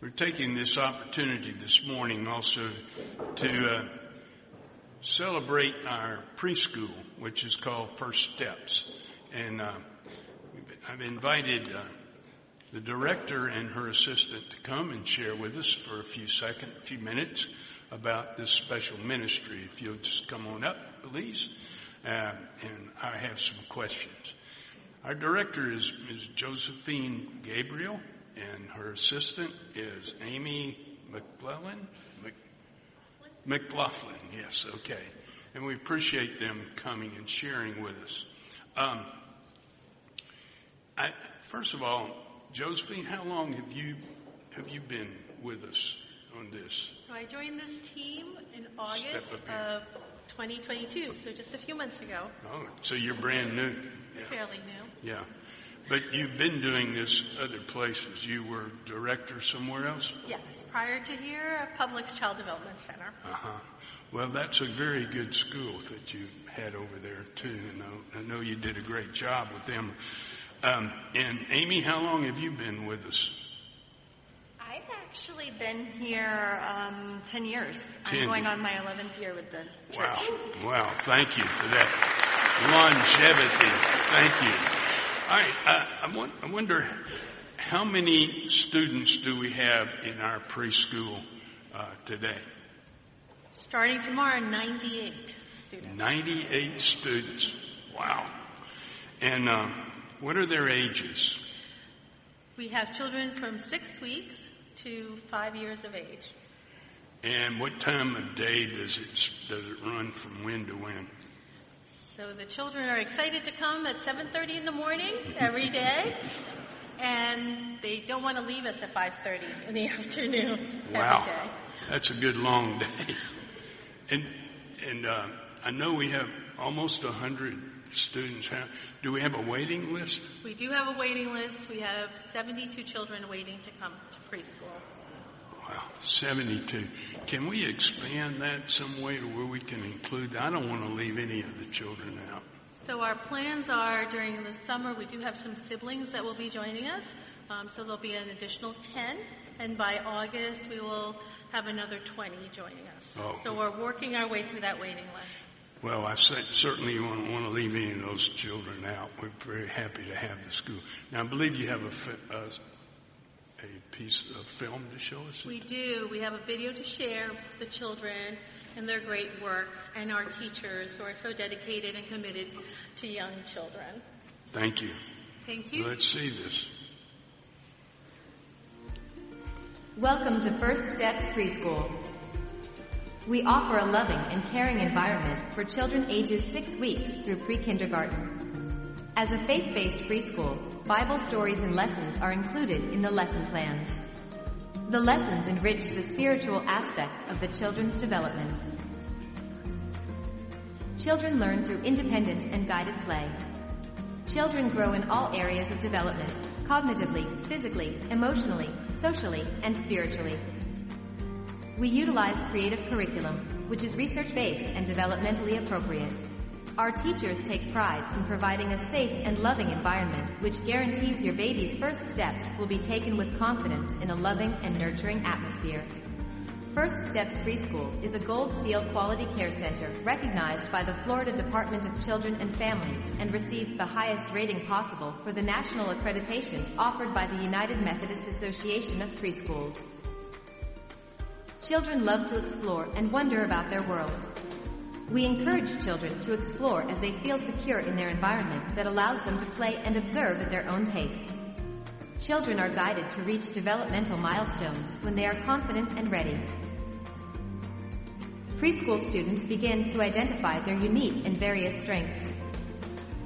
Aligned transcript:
We're 0.00 0.08
taking 0.08 0.54
this 0.54 0.78
opportunity 0.78 1.52
this 1.52 1.86
morning 1.86 2.26
also 2.26 2.66
to 3.36 3.66
uh, 3.66 3.84
celebrate 5.02 5.74
our 5.86 6.24
preschool, 6.38 6.88
which 7.18 7.44
is 7.44 7.56
called 7.56 7.98
First 7.98 8.32
Steps. 8.32 8.86
And 9.34 9.60
uh, 9.60 9.74
I've 10.88 11.02
invited 11.02 11.68
uh, 11.70 11.82
the 12.72 12.80
director 12.80 13.46
and 13.46 13.68
her 13.72 13.88
assistant 13.88 14.42
to 14.48 14.56
come 14.62 14.88
and 14.90 15.06
share 15.06 15.36
with 15.36 15.54
us 15.58 15.70
for 15.74 16.00
a 16.00 16.04
few 16.04 16.26
seconds, 16.26 16.72
a 16.78 16.82
few 16.82 16.98
minutes 16.98 17.46
about 17.90 18.38
this 18.38 18.48
special 18.48 18.96
ministry. 19.00 19.68
If 19.70 19.82
you'll 19.82 19.96
just 19.96 20.28
come 20.28 20.46
on 20.46 20.64
up, 20.64 20.78
please. 21.12 21.50
Uh, 22.06 22.32
and 22.62 22.88
I 23.02 23.18
have 23.18 23.38
some 23.38 23.62
questions. 23.68 24.34
Our 25.04 25.14
director 25.14 25.70
is 25.70 25.92
Ms. 26.10 26.28
Josephine 26.28 27.40
Gabriel, 27.42 28.00
and 28.40 28.68
her 28.70 28.92
assistant 28.92 29.52
is 29.74 30.14
Amy 30.26 30.78
McClellan. 31.10 31.88
Mc, 32.22 32.34
McLaughlin, 33.44 34.16
yes, 34.36 34.66
okay. 34.76 35.02
And 35.54 35.64
we 35.64 35.74
appreciate 35.74 36.38
them 36.38 36.62
coming 36.76 37.12
and 37.16 37.28
sharing 37.28 37.82
with 37.82 37.96
us. 38.02 38.24
Um, 38.76 39.04
I, 40.96 41.10
first 41.42 41.74
of 41.74 41.82
all, 41.82 42.10
Josephine, 42.52 43.04
how 43.04 43.24
long 43.24 43.52
have 43.54 43.72
you 43.72 43.96
have 44.56 44.68
you 44.68 44.80
been 44.80 45.08
with 45.42 45.64
us 45.64 45.96
on 46.36 46.50
this? 46.50 46.90
So 47.06 47.14
I 47.14 47.24
joined 47.24 47.58
this 47.58 47.78
team 47.94 48.36
in 48.54 48.66
August 48.78 49.32
of 49.48 49.82
2022, 50.28 51.14
so 51.14 51.32
just 51.32 51.54
a 51.54 51.58
few 51.58 51.74
months 51.74 52.00
ago. 52.00 52.26
Oh, 52.52 52.66
so 52.82 52.94
you're 52.94 53.14
brand 53.14 53.56
new. 53.56 53.74
Yeah. 54.16 54.24
Fairly 54.28 54.58
new. 54.58 55.10
Yeah. 55.10 55.24
But 55.90 56.14
you've 56.14 56.38
been 56.38 56.60
doing 56.60 56.94
this 56.94 57.24
other 57.42 57.58
places. 57.58 58.24
You 58.24 58.44
were 58.44 58.70
director 58.86 59.40
somewhere 59.40 59.88
else? 59.88 60.12
Yes. 60.24 60.64
Prior 60.70 61.02
to 61.02 61.12
here, 61.16 61.68
Publix 61.76 62.16
Child 62.16 62.36
Development 62.36 62.78
Center. 62.78 63.08
Uh-huh. 63.24 63.58
Well, 64.12 64.28
that's 64.28 64.60
a 64.60 64.66
very 64.66 65.04
good 65.06 65.34
school 65.34 65.80
that 65.90 66.14
you 66.14 66.28
had 66.48 66.76
over 66.76 66.96
there 67.02 67.24
too. 67.34 67.58
Know, 67.76 67.84
I 68.16 68.22
know 68.22 68.40
you 68.40 68.54
did 68.54 68.76
a 68.76 68.80
great 68.82 69.12
job 69.12 69.48
with 69.52 69.66
them. 69.66 69.92
Um, 70.62 70.92
and 71.16 71.44
Amy, 71.50 71.82
how 71.82 72.00
long 72.00 72.22
have 72.22 72.38
you 72.38 72.52
been 72.52 72.86
with 72.86 73.04
us? 73.04 73.32
I've 74.60 74.88
actually 75.02 75.50
been 75.58 75.86
here 75.86 76.62
um, 76.68 77.20
10 77.30 77.44
years. 77.44 77.98
i 78.06 78.16
I'm 78.16 78.26
going 78.26 78.46
on 78.46 78.62
my 78.62 78.74
11th 78.74 79.20
year 79.20 79.34
with 79.34 79.50
the 79.50 79.64
church. 79.92 80.30
Wow. 80.62 80.70
Wow. 80.70 80.92
Thank 80.98 81.36
you 81.36 81.44
for 81.44 81.66
that 81.66 81.90
longevity. 82.70 83.72
Thank 84.06 84.42
you. 84.84 84.89
All 85.30 85.36
right. 85.36 85.54
Uh, 85.64 85.86
I, 86.02 86.30
I 86.42 86.50
wonder 86.50 86.84
how 87.56 87.84
many 87.84 88.48
students 88.48 89.16
do 89.18 89.38
we 89.38 89.52
have 89.52 89.86
in 90.02 90.18
our 90.18 90.40
preschool 90.40 91.22
uh, 91.72 91.86
today? 92.04 92.38
Starting 93.52 94.02
tomorrow, 94.02 94.40
98 94.40 95.36
students. 95.52 95.96
98 95.96 96.80
students. 96.80 97.54
Wow. 97.96 98.28
And 99.20 99.48
uh, 99.48 99.68
what 100.18 100.36
are 100.36 100.46
their 100.46 100.68
ages? 100.68 101.40
We 102.56 102.66
have 102.70 102.92
children 102.92 103.30
from 103.36 103.56
six 103.56 104.00
weeks 104.00 104.50
to 104.78 105.14
five 105.28 105.54
years 105.54 105.84
of 105.84 105.94
age. 105.94 106.34
And 107.22 107.60
what 107.60 107.78
time 107.78 108.16
of 108.16 108.34
day 108.34 108.66
does 108.66 108.98
it 108.98 109.48
does 109.48 109.64
it 109.64 109.76
run 109.84 110.10
from 110.10 110.42
when 110.42 110.66
to 110.66 110.72
when? 110.72 111.06
So 112.20 112.34
the 112.34 112.44
children 112.44 112.86
are 112.90 112.98
excited 112.98 113.44
to 113.44 113.50
come 113.50 113.86
at 113.86 113.96
7:30 113.96 114.58
in 114.58 114.64
the 114.66 114.72
morning 114.72 115.14
every 115.38 115.70
day, 115.70 116.14
and 116.98 117.78
they 117.80 118.00
don't 118.00 118.22
want 118.22 118.36
to 118.36 118.42
leave 118.42 118.66
us 118.66 118.82
at 118.82 118.92
5:30 118.92 119.68
in 119.68 119.72
the 119.72 119.88
afternoon 119.98 120.82
wow. 120.92 121.20
every 121.20 121.32
day. 121.32 121.50
That's 121.88 122.10
a 122.10 122.14
good 122.14 122.36
long 122.36 122.78
day. 122.78 123.16
And 124.10 124.26
and 124.86 125.06
uh, 125.06 125.28
I 125.64 125.70
know 125.70 125.94
we 125.94 126.10
have 126.10 126.28
almost 126.58 127.04
a 127.04 127.10
hundred 127.10 127.58
students. 127.92 128.50
Do 129.00 129.12
we 129.12 129.22
have 129.22 129.34
a 129.34 129.40
waiting 129.40 129.94
list? 129.94 130.22
We 130.44 130.52
do 130.52 130.72
have 130.72 130.94
a 130.94 130.98
waiting 130.98 131.32
list. 131.32 131.70
We 131.70 131.80
have 131.80 132.14
72 132.32 132.82
children 132.82 133.30
waiting 133.30 133.60
to 133.62 133.70
come 133.80 133.94
to 134.12 134.18
preschool. 134.28 134.76
Wow, 135.70 135.82
72. 136.00 136.84
Can 137.26 137.46
we 137.46 137.64
expand 137.64 138.42
that 138.42 138.70
some 138.70 139.02
way 139.02 139.18
to 139.18 139.26
where 139.26 139.46
we 139.46 139.60
can 139.60 139.84
include, 139.84 140.34
I 140.34 140.50
don't 140.50 140.68
want 140.68 140.82
to 140.82 140.92
leave 140.94 141.16
any 141.16 141.42
of 141.42 141.58
the 141.60 141.66
children 141.66 142.18
out. 142.32 142.42
So 142.66 143.02
our 143.02 143.14
plans 143.14 143.68
are 143.68 144.04
during 144.06 144.42
the 144.42 144.52
summer, 144.52 144.94
we 144.94 145.04
do 145.04 145.20
have 145.20 145.36
some 145.36 145.54
siblings 145.54 146.10
that 146.10 146.24
will 146.24 146.34
be 146.34 146.50
joining 146.50 146.86
us. 146.86 147.04
Um, 147.50 147.68
so 147.68 147.82
there'll 147.82 147.98
be 147.98 148.14
an 148.14 148.30
additional 148.30 148.72
10. 148.72 149.16
And 149.60 149.76
by 149.76 149.98
August, 150.04 150.68
we 150.68 150.80
will 150.80 151.14
have 151.52 151.66
another 151.66 151.98
20 151.98 152.36
joining 152.52 152.86
us. 152.96 153.08
Oh. 153.18 153.38
So 153.44 153.54
we're 153.54 153.78
working 153.78 154.16
our 154.16 154.28
way 154.28 154.42
through 154.42 154.62
that 154.62 154.80
waiting 154.80 155.06
list. 155.14 155.44
Well, 155.82 156.04
I 156.04 156.14
certainly 156.14 156.94
don't 156.94 157.32
want 157.32 157.46
to 157.46 157.50
leave 157.50 157.74
any 157.74 157.92
of 157.92 158.00
those 158.00 158.28
children 158.28 158.84
out. 158.84 159.10
We're 159.22 159.30
very 159.40 159.68
happy 159.68 160.04
to 160.04 160.14
have 160.14 160.44
the 160.44 160.50
school. 160.50 160.80
Now, 161.10 161.20
I 161.20 161.26
believe 161.26 161.56
you 161.56 161.68
have 161.68 161.82
a, 161.82 162.36
a 162.36 162.48
a 163.62 163.96
piece 163.96 164.24
of 164.38 164.46
film 164.46 164.86
to 164.92 164.98
show 164.98 165.20
us? 165.28 165.44
We 165.44 165.60
do. 165.60 166.08
We 166.10 166.20
have 166.20 166.32
a 166.32 166.44
video 166.46 166.72
to 166.72 166.82
share 166.82 167.28
with 167.28 167.58
the 167.58 167.66
children 167.66 168.36
and 168.76 168.88
their 168.88 169.00
great 169.00 169.42
work 169.42 169.68
and 169.96 170.12
our 170.12 170.24
teachers 170.24 170.96
who 170.96 171.04
are 171.04 171.14
so 171.14 171.32
dedicated 171.32 171.94
and 171.94 172.06
committed 172.06 172.54
to 172.96 173.06
young 173.06 173.32
children. 173.52 174.00
Thank 174.52 174.80
you. 174.80 174.94
Thank 175.46 175.72
you. 175.72 175.86
Let's 175.86 176.06
see 176.06 176.30
this. 176.30 176.68
Welcome 179.96 180.40
to 180.40 180.52
First 180.58 180.92
Steps 180.92 181.24
Preschool. 181.26 181.90
We 183.28 183.42
offer 183.42 183.78
a 183.78 183.84
loving 183.84 184.16
and 184.16 184.42
caring 184.50 184.80
environment 184.80 185.52
for 185.52 185.64
children 185.64 186.06
ages 186.08 186.44
six 186.44 186.74
weeks 186.76 187.10
through 187.24 187.36
pre-kindergarten. 187.44 188.49
As 189.20 189.32
a 189.32 189.46
faith-based 189.46 190.00
preschool, 190.04 190.56
Bible 190.86 191.18
stories 191.18 191.58
and 191.58 191.76
lessons 191.76 192.16
are 192.22 192.32
included 192.32 192.84
in 192.84 193.02
the 193.02 193.10
lesson 193.10 193.44
plans. 193.48 193.90
The 194.88 194.98
lessons 194.98 195.46
enrich 195.46 195.90
the 195.90 196.00
spiritual 196.00 196.62
aspect 196.66 197.28
of 197.28 197.38
the 197.38 197.48
children's 197.48 198.00
development. 198.00 198.62
Children 200.96 201.38
learn 201.38 201.66
through 201.66 201.82
independent 201.82 202.46
and 202.46 202.66
guided 202.66 202.98
play. 203.02 203.30
Children 204.26 204.70
grow 204.70 204.94
in 204.94 205.04
all 205.10 205.30
areas 205.36 205.70
of 205.70 205.80
development, 205.80 206.38
cognitively, 206.64 207.44
physically, 207.44 207.98
emotionally, 208.08 208.70
socially, 209.02 209.46
and 209.62 209.76
spiritually. 209.76 210.40
We 211.78 211.90
utilize 211.90 212.42
creative 212.44 212.80
curriculum, 212.86 213.68
which 213.68 213.82
is 213.82 213.94
research-based 213.96 214.70
and 214.70 214.86
developmentally 214.86 215.62
appropriate. 215.62 216.22
Our 216.80 216.90
teachers 216.90 217.42
take 217.42 217.74
pride 217.74 218.10
in 218.14 218.24
providing 218.24 218.72
a 218.72 218.88
safe 218.88 219.12
and 219.24 219.38
loving 219.40 219.70
environment 219.70 220.30
which 220.40 220.64
guarantees 220.64 221.22
your 221.22 221.34
baby's 221.34 221.76
first 221.76 222.08
steps 222.08 222.46
will 222.58 222.66
be 222.66 222.78
taken 222.78 223.16
with 223.16 223.38
confidence 223.38 223.92
in 223.96 224.08
a 224.08 224.14
loving 224.14 224.50
and 224.62 224.78
nurturing 224.78 225.22
atmosphere. 225.26 225.84
First 226.74 227.02
Steps 227.02 227.36
Preschool 227.44 228.02
is 228.02 228.14
a 228.14 228.18
Gold 228.18 228.54
Seal 228.62 228.82
Quality 228.92 229.26
Care 229.36 229.50
Center 229.52 229.90
recognized 230.04 230.72
by 230.72 230.82
the 230.82 230.94
Florida 231.04 231.32
Department 231.32 231.84
of 231.84 232.02
Children 232.02 232.36
and 232.40 232.56
Families 232.56 233.04
and 233.18 233.30
received 233.30 233.78
the 233.78 233.84
highest 233.84 234.30
rating 234.30 234.64
possible 234.64 235.12
for 235.22 235.32
the 235.32 235.42
national 235.42 235.94
accreditation 235.94 236.64
offered 236.78 237.12
by 237.12 237.26
the 237.26 237.42
United 237.42 237.82
Methodist 237.82 238.26
Association 238.26 239.02
of 239.02 239.10
Preschools. 239.16 239.84
Children 241.60 242.06
love 242.06 242.24
to 242.30 242.38
explore 242.38 242.88
and 242.94 243.12
wonder 243.12 243.44
about 243.44 243.68
their 243.68 243.82
world. 243.82 244.26
We 245.10 245.24
encourage 245.24 245.84
children 245.84 246.20
to 246.20 246.32
explore 246.32 246.88
as 246.88 247.00
they 247.00 247.10
feel 247.10 247.36
secure 247.36 247.80
in 247.80 247.96
their 247.96 248.10
environment 248.10 248.76
that 248.76 248.86
allows 248.86 249.20
them 249.22 249.38
to 249.38 249.46
play 249.46 249.76
and 249.78 249.96
observe 249.96 250.40
at 250.40 250.52
their 250.52 250.68
own 250.68 250.86
pace. 250.86 251.32
Children 252.20 252.60
are 252.60 252.68
guided 252.68 253.10
to 253.12 253.22
reach 253.22 253.52
developmental 253.52 254.16
milestones 254.18 254.92
when 255.00 255.16
they 255.16 255.26
are 255.26 255.34
confident 255.42 255.98
and 255.98 256.12
ready. 256.12 256.38
Preschool 258.58 259.00
students 259.00 259.44
begin 259.44 259.84
to 259.86 260.00
identify 260.00 260.60
their 260.60 260.78
unique 260.78 261.26
and 261.26 261.38
various 261.38 261.80
strengths. 261.80 262.30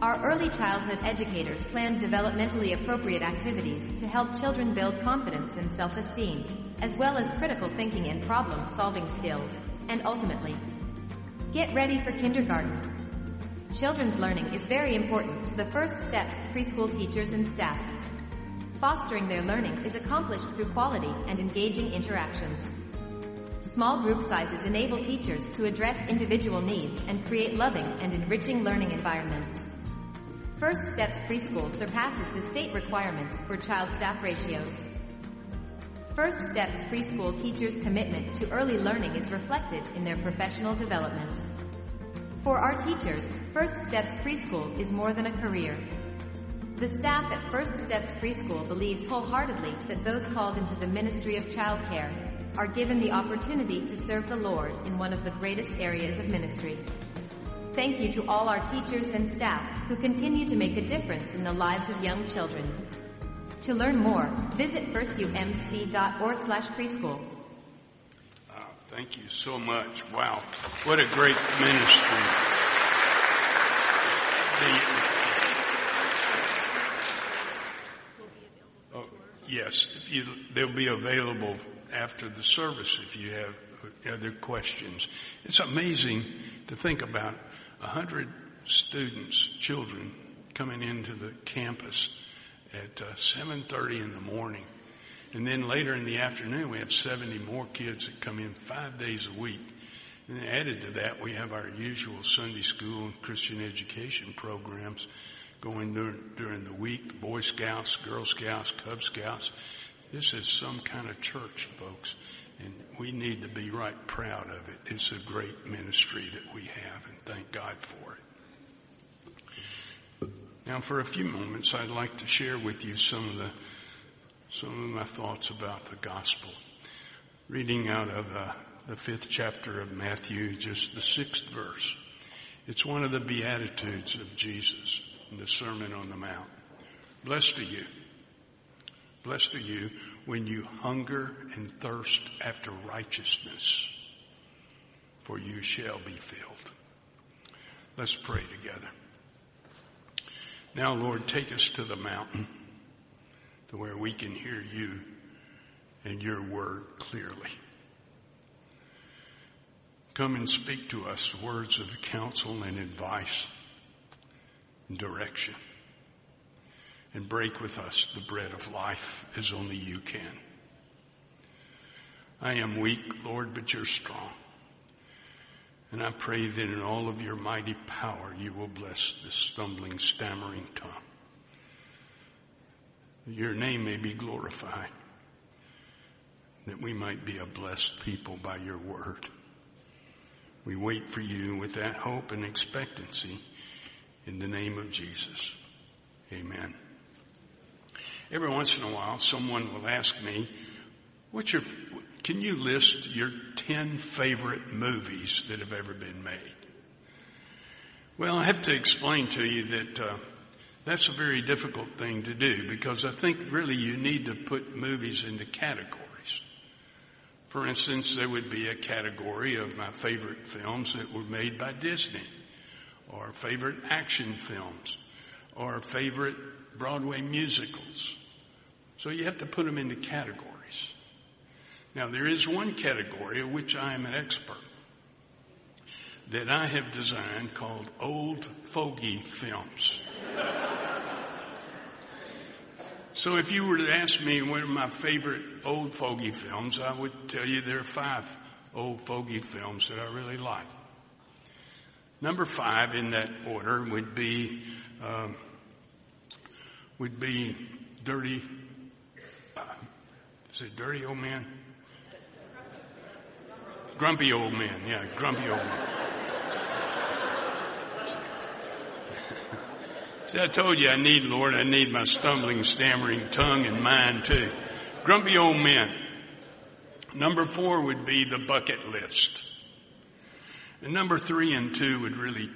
Our 0.00 0.24
early 0.24 0.48
childhood 0.48 1.00
educators 1.02 1.64
plan 1.64 2.00
developmentally 2.00 2.80
appropriate 2.80 3.22
activities 3.22 3.90
to 4.00 4.06
help 4.06 4.32
children 4.40 4.72
build 4.72 4.98
confidence 5.02 5.56
and 5.56 5.70
self-esteem, 5.72 6.46
as 6.80 6.96
well 6.96 7.18
as 7.18 7.30
critical 7.32 7.68
thinking 7.76 8.06
and 8.06 8.22
problem-solving 8.22 9.08
skills, 9.18 9.60
and 9.88 10.00
ultimately, 10.06 10.56
Get 11.54 11.72
ready 11.72 12.00
for 12.00 12.10
kindergarten. 12.10 12.80
Children's 13.72 14.16
learning 14.16 14.52
is 14.52 14.66
very 14.66 14.96
important 14.96 15.46
to 15.46 15.54
the 15.54 15.66
first 15.66 16.00
steps 16.00 16.34
preschool 16.52 16.90
teachers 16.90 17.30
and 17.30 17.46
staff. 17.46 17.78
Fostering 18.80 19.28
their 19.28 19.42
learning 19.42 19.84
is 19.84 19.94
accomplished 19.94 20.48
through 20.56 20.64
quality 20.72 21.14
and 21.28 21.38
engaging 21.38 21.92
interactions. 21.92 22.76
Small 23.60 24.02
group 24.02 24.20
sizes 24.20 24.64
enable 24.64 24.98
teachers 24.98 25.48
to 25.50 25.64
address 25.64 25.96
individual 26.08 26.60
needs 26.60 27.00
and 27.06 27.24
create 27.24 27.54
loving 27.54 27.86
and 28.00 28.12
enriching 28.12 28.64
learning 28.64 28.90
environments. 28.90 29.60
First 30.58 30.90
Steps 30.90 31.18
Preschool 31.28 31.70
surpasses 31.70 32.26
the 32.34 32.42
state 32.48 32.74
requirements 32.74 33.38
for 33.46 33.56
child 33.56 33.92
staff 33.92 34.20
ratios. 34.24 34.84
First 36.14 36.38
Steps 36.52 36.76
preschool 36.82 37.36
teachers' 37.36 37.74
commitment 37.82 38.36
to 38.36 38.48
early 38.50 38.78
learning 38.78 39.16
is 39.16 39.32
reflected 39.32 39.82
in 39.96 40.04
their 40.04 40.16
professional 40.18 40.72
development. 40.72 41.40
For 42.44 42.56
our 42.56 42.74
teachers, 42.74 43.32
First 43.52 43.76
Steps 43.88 44.14
preschool 44.16 44.78
is 44.78 44.92
more 44.92 45.12
than 45.12 45.26
a 45.26 45.42
career. 45.42 45.76
The 46.76 46.86
staff 46.86 47.32
at 47.32 47.50
First 47.50 47.82
Steps 47.82 48.12
Preschool 48.20 48.68
believes 48.68 49.04
wholeheartedly 49.06 49.74
that 49.88 50.04
those 50.04 50.24
called 50.28 50.56
into 50.56 50.76
the 50.76 50.86
ministry 50.86 51.36
of 51.36 51.46
childcare 51.46 52.12
are 52.56 52.68
given 52.68 53.00
the 53.00 53.10
opportunity 53.10 53.84
to 53.84 53.96
serve 53.96 54.28
the 54.28 54.36
Lord 54.36 54.72
in 54.86 54.96
one 54.96 55.12
of 55.12 55.24
the 55.24 55.32
greatest 55.32 55.74
areas 55.80 56.16
of 56.20 56.28
ministry. 56.28 56.78
Thank 57.72 57.98
you 57.98 58.12
to 58.12 58.28
all 58.28 58.48
our 58.48 58.60
teachers 58.60 59.08
and 59.08 59.32
staff 59.32 59.88
who 59.88 59.96
continue 59.96 60.46
to 60.46 60.54
make 60.54 60.76
a 60.76 60.86
difference 60.86 61.34
in 61.34 61.42
the 61.42 61.52
lives 61.52 61.90
of 61.90 62.04
young 62.04 62.24
children. 62.26 62.72
To 63.64 63.72
learn 63.72 63.96
more, 63.96 64.30
visit 64.56 64.92
firstumc.org 64.92 66.38
slash 66.40 66.66
preschool. 66.66 67.18
Uh, 68.50 68.60
thank 68.90 69.16
you 69.16 69.26
so 69.30 69.58
much. 69.58 70.02
Wow. 70.12 70.42
What 70.84 71.00
a 71.00 71.06
great 71.06 71.34
ministry. 71.60 72.18
The, 74.60 74.80
oh, 78.96 79.08
yes, 79.48 80.10
you, 80.10 80.26
they'll 80.52 80.74
be 80.74 80.88
available 80.88 81.56
after 81.90 82.28
the 82.28 82.42
service 82.42 83.00
if 83.02 83.16
you 83.16 83.30
have 83.30 83.54
other 84.12 84.32
questions. 84.32 85.08
It's 85.44 85.60
amazing 85.60 86.22
to 86.66 86.76
think 86.76 87.00
about 87.00 87.34
a 87.82 87.86
hundred 87.86 88.28
students, 88.66 89.38
children, 89.58 90.12
coming 90.52 90.82
into 90.82 91.14
the 91.14 91.30
campus 91.46 92.10
at 92.74 93.00
uh, 93.02 93.12
7.30 93.14 94.02
in 94.02 94.14
the 94.14 94.20
morning. 94.20 94.64
And 95.32 95.46
then 95.46 95.66
later 95.66 95.94
in 95.94 96.04
the 96.04 96.18
afternoon, 96.18 96.70
we 96.70 96.78
have 96.78 96.92
70 96.92 97.38
more 97.40 97.66
kids 97.72 98.06
that 98.06 98.20
come 98.20 98.38
in 98.38 98.54
five 98.54 98.98
days 98.98 99.26
a 99.26 99.40
week. 99.40 99.60
And 100.28 100.46
added 100.46 100.82
to 100.82 100.90
that, 100.92 101.20
we 101.20 101.34
have 101.34 101.52
our 101.52 101.68
usual 101.68 102.22
Sunday 102.22 102.62
school 102.62 103.06
and 103.06 103.22
Christian 103.22 103.62
education 103.62 104.32
programs 104.36 105.06
going 105.60 105.92
during, 105.92 106.20
during 106.36 106.64
the 106.64 106.72
week. 106.72 107.20
Boy 107.20 107.40
Scouts, 107.40 107.96
Girl 107.96 108.24
Scouts, 108.24 108.70
Cub 108.70 109.02
Scouts. 109.02 109.52
This 110.12 110.32
is 110.32 110.48
some 110.48 110.78
kind 110.80 111.10
of 111.10 111.20
church, 111.20 111.68
folks. 111.76 112.14
And 112.60 112.72
we 113.00 113.10
need 113.10 113.42
to 113.42 113.48
be 113.48 113.70
right 113.70 114.06
proud 114.06 114.48
of 114.48 114.68
it. 114.68 114.78
It's 114.86 115.10
a 115.10 115.18
great 115.26 115.66
ministry 115.66 116.30
that 116.32 116.54
we 116.54 116.62
have 116.62 117.06
and 117.08 117.18
thank 117.24 117.50
God 117.50 117.74
for 117.80 118.13
it. 118.13 118.13
Now 120.66 120.80
for 120.80 120.98
a 120.98 121.04
few 121.04 121.26
moments, 121.26 121.74
I'd 121.74 121.90
like 121.90 122.16
to 122.18 122.26
share 122.26 122.56
with 122.56 122.86
you 122.86 122.96
some 122.96 123.28
of 123.28 123.36
the, 123.36 123.50
some 124.48 124.70
of 124.70 124.90
my 124.90 125.02
thoughts 125.02 125.50
about 125.50 125.84
the 125.84 125.96
gospel. 125.96 126.50
Reading 127.50 127.88
out 127.88 128.08
of 128.08 128.34
uh, 128.34 128.52
the 128.88 128.96
fifth 128.96 129.28
chapter 129.28 129.82
of 129.82 129.92
Matthew, 129.92 130.56
just 130.56 130.94
the 130.94 131.02
sixth 131.02 131.50
verse. 131.50 131.94
It's 132.66 132.84
one 132.84 133.04
of 133.04 133.12
the 133.12 133.20
Beatitudes 133.20 134.14
of 134.14 134.34
Jesus 134.36 135.02
in 135.30 135.36
the 135.36 135.46
Sermon 135.46 135.92
on 135.92 136.08
the 136.08 136.16
Mount. 136.16 136.48
Blessed 137.24 137.58
are 137.58 137.64
you. 137.64 137.84
Blessed 139.22 139.54
are 139.56 139.58
you 139.58 139.90
when 140.24 140.46
you 140.46 140.64
hunger 140.80 141.30
and 141.56 141.70
thirst 141.78 142.22
after 142.42 142.70
righteousness, 142.70 143.90
for 145.24 145.38
you 145.38 145.60
shall 145.60 145.98
be 145.98 146.12
filled. 146.12 146.72
Let's 147.98 148.14
pray 148.14 148.42
together. 148.50 148.88
Now, 150.74 150.94
Lord, 150.94 151.28
take 151.28 151.52
us 151.52 151.70
to 151.70 151.84
the 151.84 151.96
mountain 151.96 152.48
to 153.68 153.76
where 153.76 153.96
we 153.96 154.12
can 154.12 154.32
hear 154.32 154.60
you 154.60 155.00
and 156.04 156.20
your 156.20 156.42
word 156.42 156.84
clearly. 156.98 157.50
Come 160.14 160.34
and 160.34 160.48
speak 160.48 160.90
to 160.90 161.06
us 161.06 161.40
words 161.42 161.78
of 161.78 162.02
counsel 162.02 162.62
and 162.64 162.78
advice 162.78 163.46
and 164.88 164.98
direction 164.98 165.54
and 167.14 167.28
break 167.28 167.60
with 167.60 167.78
us 167.78 168.12
the 168.14 168.20
bread 168.20 168.52
of 168.52 168.72
life 168.72 169.24
as 169.36 169.52
only 169.52 169.76
you 169.76 170.00
can. 170.00 170.38
I 172.40 172.54
am 172.54 172.80
weak, 172.80 173.24
Lord, 173.24 173.54
but 173.54 173.72
you're 173.72 173.84
strong. 173.84 174.30
And 175.94 176.02
I 176.02 176.10
pray 176.10 176.48
that 176.48 176.60
in 176.60 176.82
all 176.82 177.08
of 177.08 177.22
your 177.22 177.36
mighty 177.36 177.74
power 177.86 178.34
you 178.36 178.52
will 178.52 178.66
bless 178.66 179.12
this 179.22 179.32
stumbling, 179.32 180.00
stammering 180.00 180.66
tongue. 180.74 180.90
Your 183.28 183.54
name 183.54 183.84
may 183.84 183.98
be 183.98 184.12
glorified. 184.12 184.88
That 186.66 186.82
we 186.82 186.92
might 186.92 187.24
be 187.24 187.38
a 187.38 187.46
blessed 187.46 188.02
people 188.02 188.36
by 188.42 188.56
your 188.56 188.76
word. 188.76 189.28
We 190.64 190.74
wait 190.74 191.08
for 191.08 191.20
you 191.20 191.58
with 191.58 191.74
that 191.74 191.94
hope 191.94 192.32
and 192.32 192.44
expectancy 192.44 193.38
in 194.26 194.40
the 194.40 194.48
name 194.48 194.78
of 194.78 194.90
Jesus. 194.90 195.56
Amen. 196.32 196.74
Every 198.32 198.50
once 198.50 198.76
in 198.76 198.82
a 198.82 198.92
while, 198.92 199.20
someone 199.20 199.72
will 199.72 199.86
ask 199.86 200.20
me, 200.24 200.50
what's 201.30 201.52
your, 201.52 201.62
can 202.24 202.40
you 202.40 202.56
list 202.56 203.14
your 203.14 203.30
10 203.56 203.98
favorite 203.98 204.72
movies 204.72 205.44
that 205.48 205.60
have 205.60 205.74
ever 205.74 205.92
been 205.92 206.24
made? 206.24 206.40
Well, 208.16 208.38
I 208.38 208.44
have 208.46 208.62
to 208.62 208.74
explain 208.74 209.28
to 209.28 209.44
you 209.44 209.66
that, 209.66 210.00
uh, 210.00 210.16
that's 210.86 211.08
a 211.08 211.12
very 211.12 211.42
difficult 211.42 211.98
thing 211.98 212.22
to 212.22 212.34
do 212.34 212.68
because 212.68 213.04
I 213.04 213.10
think 213.10 213.52
really 213.52 213.76
you 213.76 213.98
need 213.98 214.26
to 214.26 214.34
put 214.34 214.74
movies 214.74 215.24
into 215.24 215.44
categories. 215.44 216.00
For 217.48 217.66
instance, 217.66 218.16
there 218.16 218.28
would 218.28 218.50
be 218.50 218.68
a 218.68 218.74
category 218.74 219.56
of 219.56 219.76
my 219.76 219.92
favorite 219.92 220.46
films 220.46 220.94
that 220.94 221.12
were 221.12 221.22
made 221.22 221.58
by 221.58 221.72
Disney 221.72 222.22
or 223.10 223.32
favorite 223.32 223.76
action 223.90 224.32
films 224.32 224.96
or 225.54 225.80
favorite 225.82 226.36
Broadway 226.78 227.20
musicals. 227.20 228.16
So 228.96 229.10
you 229.10 229.24
have 229.24 229.38
to 229.38 229.46
put 229.46 229.66
them 229.66 229.76
into 229.76 229.96
categories. 229.96 230.94
Now 231.94 232.08
there 232.08 232.26
is 232.26 232.48
one 232.48 232.74
category 232.74 233.40
of 233.40 233.52
which 233.52 233.76
I 233.76 233.94
am 233.94 234.04
an 234.04 234.14
expert 234.14 234.56
that 236.30 236.50
I 236.50 236.66
have 236.66 236.90
designed 236.90 237.54
called 237.54 237.88
old 238.00 238.44
fogey 238.64 239.18
films. 239.18 240.00
so 243.12 243.36
if 243.36 243.52
you 243.52 243.66
were 243.66 243.78
to 243.78 243.92
ask 243.92 244.20
me 244.20 244.42
what 244.42 244.62
are 244.62 244.66
my 244.66 244.90
favorite 244.90 245.42
old 245.64 245.92
fogey 245.92 246.32
films, 246.32 246.80
I 246.80 246.98
would 246.98 247.28
tell 247.28 247.46
you 247.46 247.60
there 247.60 247.80
are 247.80 247.84
five 247.84 248.28
old 248.74 249.06
fogey 249.06 249.40
films 249.40 249.88
that 249.88 250.00
I 250.00 250.12
really 250.12 250.36
like. 250.36 250.66
Number 252.20 252.44
five 252.44 252.94
in 252.94 253.10
that 253.10 253.28
order 253.46 253.84
would 253.84 254.16
be 254.16 254.64
um, 255.00 255.36
would 256.98 257.20
be 257.20 257.56
dirty. 258.02 258.42
Uh, 259.56 259.62
is 260.50 260.62
it 260.62 260.74
dirty 260.74 261.04
old 261.04 261.18
man? 261.18 261.46
Grumpy 263.98 264.32
old 264.32 264.52
men, 264.52 264.82
Yeah, 264.86 265.06
grumpy 265.16 265.48
old 265.48 265.58
men. 265.58 265.88
See, 270.26 270.40
I 270.40 270.48
told 270.48 270.80
you 270.80 270.88
I 270.88 270.96
need, 270.96 271.22
Lord, 271.22 271.54
I 271.54 271.62
need 271.62 271.92
my 271.92 272.02
stumbling, 272.02 272.64
stammering 272.64 273.28
tongue 273.30 273.66
and 273.66 273.80
mind 273.80 274.24
too. 274.24 274.50
Grumpy 275.04 275.38
old 275.38 275.56
men. 275.56 275.94
Number 277.14 277.46
four 277.46 277.82
would 277.82 278.04
be 278.04 278.24
the 278.24 278.44
bucket 278.44 278.88
list. 278.88 279.42
And 280.82 280.92
number 280.92 281.18
three 281.18 281.54
and 281.54 281.72
two 281.72 282.00
would 282.00 282.16
really 282.16 282.50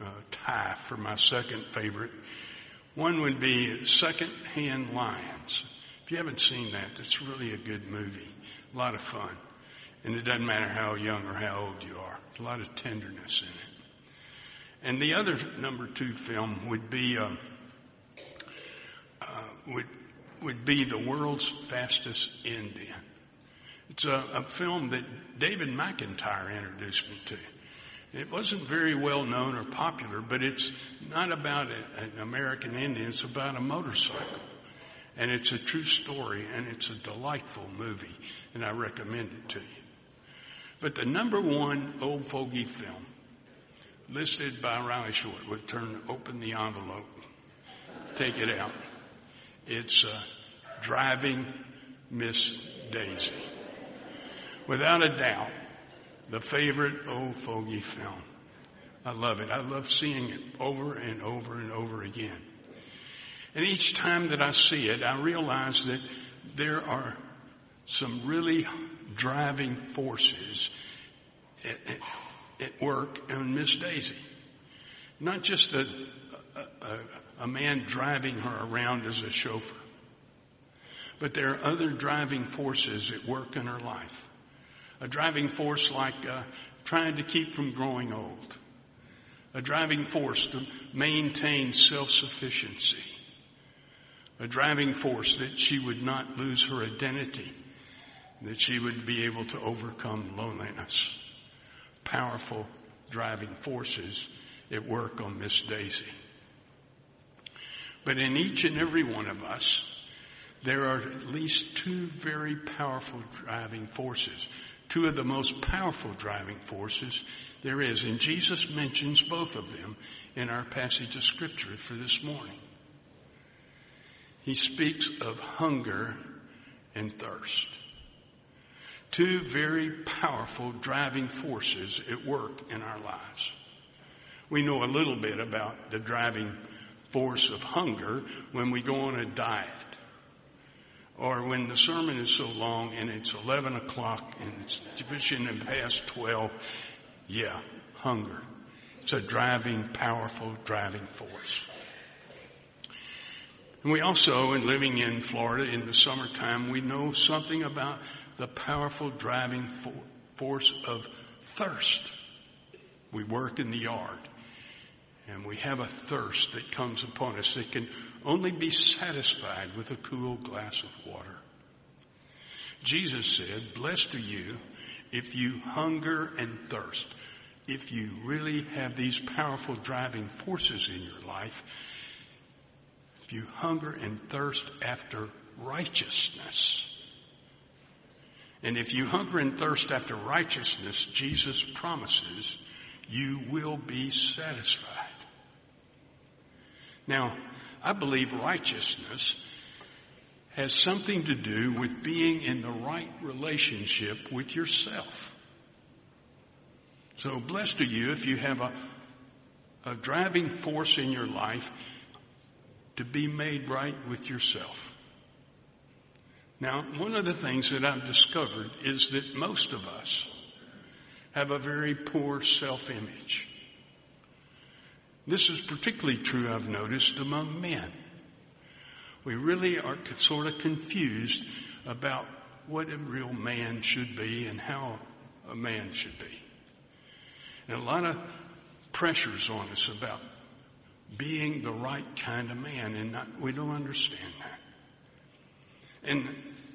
uh, 0.00 0.10
tie 0.30 0.74
for 0.86 0.96
my 0.96 1.16
second 1.16 1.64
favorite. 1.64 2.12
One 2.94 3.20
would 3.20 3.40
be 3.40 3.84
Second 3.84 4.30
Hand 4.54 4.94
Lions. 4.94 5.64
If 6.04 6.10
you 6.10 6.16
haven't 6.16 6.40
seen 6.40 6.72
that, 6.72 6.98
it's 6.98 7.20
really 7.20 7.52
a 7.52 7.58
good 7.58 7.90
movie. 7.90 8.30
A 8.74 8.78
lot 8.78 8.94
of 8.94 9.02
fun. 9.02 9.36
And 10.06 10.14
it 10.14 10.24
doesn't 10.24 10.46
matter 10.46 10.68
how 10.68 10.94
young 10.94 11.26
or 11.26 11.34
how 11.34 11.66
old 11.66 11.82
you 11.82 11.98
are. 11.98 12.18
A 12.38 12.42
lot 12.42 12.60
of 12.60 12.72
tenderness 12.76 13.42
in 13.42 13.48
it. 13.48 14.88
And 14.88 15.02
the 15.02 15.16
other 15.16 15.36
number 15.58 15.88
two 15.88 16.12
film 16.12 16.68
would 16.68 16.88
be, 16.88 17.18
uh, 17.18 17.30
uh, 19.20 19.42
would, 19.66 19.86
would 20.42 20.64
be 20.64 20.84
The 20.84 20.98
World's 20.98 21.50
Fastest 21.50 22.30
Indian. 22.44 23.00
It's 23.90 24.04
a, 24.04 24.12
a 24.12 24.42
film 24.44 24.90
that 24.90 25.40
David 25.40 25.70
McIntyre 25.70 26.56
introduced 26.56 27.10
me 27.10 27.16
to. 27.26 27.38
It 28.12 28.30
wasn't 28.30 28.62
very 28.62 28.94
well 28.94 29.24
known 29.24 29.56
or 29.56 29.64
popular, 29.64 30.20
but 30.20 30.40
it's 30.40 30.70
not 31.10 31.32
about 31.32 31.66
an 31.72 32.20
American 32.20 32.76
Indian, 32.76 33.08
it's 33.08 33.24
about 33.24 33.56
a 33.56 33.60
motorcycle. 33.60 34.40
And 35.16 35.32
it's 35.32 35.50
a 35.50 35.58
true 35.58 35.82
story 35.82 36.46
and 36.54 36.68
it's 36.68 36.90
a 36.90 36.94
delightful 36.94 37.66
movie 37.76 38.16
and 38.54 38.64
I 38.64 38.70
recommend 38.70 39.32
it 39.32 39.48
to 39.48 39.58
you. 39.58 39.85
But 40.80 40.94
the 40.94 41.04
number 41.04 41.40
one 41.40 41.94
old 42.02 42.26
fogey 42.26 42.64
film 42.64 43.06
listed 44.08 44.60
by 44.60 44.78
Riley 44.80 45.12
Short 45.12 45.48
would 45.48 45.66
turn, 45.66 46.02
open 46.08 46.40
the 46.40 46.52
envelope, 46.52 47.06
take 48.14 48.38
it 48.38 48.58
out. 48.58 48.72
It's 49.66 50.04
uh, 50.04 50.20
driving 50.80 51.46
Miss 52.10 52.56
Daisy. 52.92 53.34
Without 54.68 55.04
a 55.04 55.16
doubt, 55.16 55.50
the 56.30 56.40
favorite 56.40 57.06
old 57.08 57.36
fogey 57.36 57.80
film. 57.80 58.22
I 59.04 59.12
love 59.12 59.40
it. 59.40 59.50
I 59.50 59.60
love 59.60 59.88
seeing 59.88 60.30
it 60.30 60.40
over 60.58 60.94
and 60.94 61.22
over 61.22 61.54
and 61.54 61.72
over 61.72 62.02
again. 62.02 62.40
And 63.54 63.64
each 63.64 63.94
time 63.94 64.28
that 64.28 64.42
I 64.42 64.50
see 64.50 64.88
it, 64.88 65.02
I 65.02 65.20
realize 65.20 65.84
that 65.86 66.00
there 66.56 66.82
are 66.86 67.16
some 67.86 68.22
really 68.24 68.66
driving 69.16 69.76
forces 69.76 70.70
at, 71.64 71.78
at, 72.60 72.80
work 72.80 73.30
in 73.30 73.54
Miss 73.54 73.74
Daisy. 73.76 74.16
Not 75.18 75.42
just 75.42 75.74
a, 75.74 75.86
a, 76.54 76.98
a 77.40 77.48
man 77.48 77.84
driving 77.86 78.38
her 78.38 78.66
around 78.66 79.06
as 79.06 79.22
a 79.22 79.30
chauffeur, 79.30 79.76
but 81.18 81.34
there 81.34 81.54
are 81.54 81.64
other 81.64 81.90
driving 81.90 82.44
forces 82.44 83.10
at 83.10 83.24
work 83.26 83.56
in 83.56 83.66
her 83.66 83.80
life. 83.80 84.20
A 85.00 85.08
driving 85.08 85.48
force 85.48 85.92
like 85.92 86.26
uh, 86.28 86.42
trying 86.84 87.16
to 87.16 87.22
keep 87.22 87.54
from 87.54 87.72
growing 87.72 88.12
old 88.12 88.56
a 89.56 89.62
driving 89.62 90.04
force 90.04 90.48
to 90.48 90.60
maintain 90.92 91.72
self-sufficiency, 91.72 93.02
a 94.38 94.46
driving 94.46 94.92
force 94.92 95.36
that 95.38 95.58
she 95.58 95.78
would 95.78 96.02
not 96.02 96.36
lose 96.36 96.64
her 96.64 96.84
identity, 96.84 97.50
that 98.42 98.60
she 98.60 98.78
would 98.78 99.06
be 99.06 99.24
able 99.24 99.44
to 99.46 99.60
overcome 99.60 100.36
loneliness. 100.36 101.16
Powerful 102.04 102.66
driving 103.10 103.54
forces 103.56 104.28
at 104.70 104.86
work 104.86 105.20
on 105.20 105.38
Miss 105.38 105.62
Daisy. 105.62 106.06
But 108.04 108.18
in 108.18 108.36
each 108.36 108.64
and 108.64 108.78
every 108.78 109.02
one 109.02 109.26
of 109.26 109.42
us, 109.42 109.92
there 110.64 110.86
are 110.88 111.00
at 111.00 111.26
least 111.26 111.78
two 111.78 112.06
very 112.06 112.56
powerful 112.56 113.20
driving 113.32 113.86
forces. 113.88 114.46
Two 114.88 115.06
of 115.06 115.16
the 115.16 115.24
most 115.24 115.60
powerful 115.62 116.12
driving 116.12 116.58
forces 116.60 117.24
there 117.62 117.80
is. 117.80 118.04
And 118.04 118.20
Jesus 118.20 118.74
mentions 118.74 119.22
both 119.22 119.56
of 119.56 119.72
them 119.72 119.96
in 120.36 120.48
our 120.48 120.64
passage 120.64 121.16
of 121.16 121.24
scripture 121.24 121.76
for 121.76 121.94
this 121.94 122.22
morning. 122.22 122.58
He 124.42 124.54
speaks 124.54 125.08
of 125.20 125.40
hunger 125.40 126.16
and 126.94 127.18
thirst. 127.18 127.68
Two 129.16 129.40
very 129.40 129.92
powerful 129.92 130.72
driving 130.72 131.28
forces 131.28 132.02
at 132.12 132.26
work 132.26 132.70
in 132.70 132.82
our 132.82 132.98
lives. 132.98 133.50
We 134.50 134.60
know 134.60 134.84
a 134.84 134.92
little 134.92 135.16
bit 135.16 135.40
about 135.40 135.90
the 135.90 135.98
driving 135.98 136.52
force 137.12 137.48
of 137.48 137.62
hunger 137.62 138.24
when 138.52 138.70
we 138.70 138.82
go 138.82 138.94
on 139.06 139.18
a 139.18 139.24
diet. 139.24 139.70
Or 141.16 141.48
when 141.48 141.66
the 141.66 141.78
sermon 141.78 142.18
is 142.18 142.34
so 142.34 142.46
long 142.58 142.92
and 142.92 143.08
it's 143.08 143.32
11 143.32 143.76
o'clock 143.76 144.36
and 144.38 144.52
it's 144.60 144.80
division 144.98 145.48
and 145.48 145.64
past 145.64 146.08
12 146.08 146.52
yeah, 147.26 147.58
hunger. 147.94 148.42
It's 149.00 149.14
a 149.14 149.22
driving, 149.22 149.88
powerful 149.94 150.56
driving 150.66 151.06
force. 151.06 151.64
And 153.86 153.92
we 153.92 154.00
also, 154.00 154.54
in 154.54 154.66
living 154.66 154.98
in 154.98 155.20
Florida 155.20 155.62
in 155.62 155.86
the 155.86 155.94
summertime, 155.94 156.70
we 156.70 156.80
know 156.80 157.12
something 157.12 157.62
about 157.62 158.00
the 158.36 158.48
powerful 158.48 159.10
driving 159.10 159.70
force 160.34 160.74
of 160.88 161.06
thirst. 161.44 162.10
We 163.12 163.22
work 163.22 163.60
in 163.60 163.70
the 163.70 163.78
yard 163.78 164.18
and 165.28 165.46
we 165.46 165.54
have 165.58 165.78
a 165.78 165.86
thirst 165.86 166.54
that 166.54 166.72
comes 166.72 167.04
upon 167.04 167.38
us 167.38 167.54
that 167.54 167.70
can 167.70 167.86
only 168.24 168.50
be 168.50 168.70
satisfied 168.70 169.76
with 169.76 169.92
a 169.92 169.96
cool 169.96 170.34
glass 170.34 170.82
of 170.82 171.06
water. 171.06 171.36
Jesus 172.82 173.36
said, 173.36 173.72
blessed 173.74 174.16
are 174.16 174.18
you 174.18 174.56
if 175.12 175.36
you 175.36 175.60
hunger 175.60 176.32
and 176.36 176.58
thirst, 176.68 177.06
if 177.68 177.92
you 177.92 178.08
really 178.24 178.62
have 178.62 178.96
these 178.96 179.20
powerful 179.20 179.76
driving 179.76 180.26
forces 180.26 180.90
in 180.92 181.00
your 181.00 181.22
life, 181.24 181.62
if 183.26 183.32
you 183.32 183.46
hunger 183.54 183.90
and 183.90 184.20
thirst 184.28 184.70
after 184.82 185.28
righteousness, 185.58 187.02
and 188.62 188.78
if 188.78 188.94
you 188.94 189.06
hunger 189.06 189.38
and 189.38 189.58
thirst 189.58 189.90
after 189.90 190.14
righteousness, 190.14 191.04
Jesus 191.04 191.64
promises 191.64 192.56
you 193.08 193.40
will 193.50 193.76
be 193.76 194.10
satisfied. 194.10 195.06
Now, 197.08 197.36
I 197.82 197.92
believe 197.92 198.32
righteousness 198.32 199.40
has 200.50 200.72
something 200.72 201.24
to 201.24 201.34
do 201.34 201.72
with 201.72 202.02
being 202.02 202.42
in 202.42 202.62
the 202.62 202.70
right 202.70 203.10
relationship 203.22 204.32
with 204.32 204.54
yourself. 204.54 205.34
So 207.16 207.40
blessed 207.40 207.80
are 207.80 207.84
you 207.84 208.12
if 208.12 208.24
you 208.24 208.36
have 208.36 208.60
a, 208.60 208.72
a 209.84 209.94
driving 209.94 210.48
force 210.48 210.98
in 210.98 211.10
your 211.10 211.26
life 211.26 211.70
to 212.96 213.04
be 213.04 213.28
made 213.28 213.68
right 213.68 213.96
with 214.08 214.28
yourself. 214.28 214.94
Now, 216.58 216.82
one 216.96 217.14
of 217.14 217.24
the 217.24 217.34
things 217.34 217.70
that 217.70 217.84
I've 217.84 218.04
discovered 218.04 218.70
is 218.82 219.10
that 219.10 219.36
most 219.36 219.72
of 219.72 219.86
us 219.86 220.26
have 221.32 221.50
a 221.50 221.58
very 221.58 221.94
poor 221.94 222.40
self-image. 222.40 223.46
This 225.26 225.50
is 225.50 225.60
particularly 225.60 226.22
true, 226.22 226.52
I've 226.52 226.68
noticed, 226.68 227.18
among 227.18 227.60
men 227.60 227.92
we 229.26 229.34
really 229.34 229.80
are 229.80 229.98
sort 230.14 230.46
of 230.46 230.58
confused 230.58 231.44
about 231.84 232.26
what 232.68 232.92
a 232.92 232.96
real 232.96 233.32
man 233.32 233.82
should 233.82 234.16
be 234.16 234.46
and 234.46 234.60
how 234.60 235.00
a 235.50 235.54
man 235.56 235.92
should 235.92 236.16
be. 236.20 236.40
And 237.66 237.82
a 237.82 237.84
lot 237.84 238.06
of 238.06 238.16
pressures 238.92 239.50
on 239.50 239.68
us 239.70 239.88
about 239.88 240.20
being 241.16 241.62
the 241.62 241.72
right 241.72 242.04
kind 242.16 242.50
of 242.50 242.56
man 242.56 242.94
and 242.94 243.12
not, 243.12 243.40
we 243.40 243.52
don't 243.52 243.74
understand 243.74 244.32
that. 244.40 246.10
And 246.10 246.28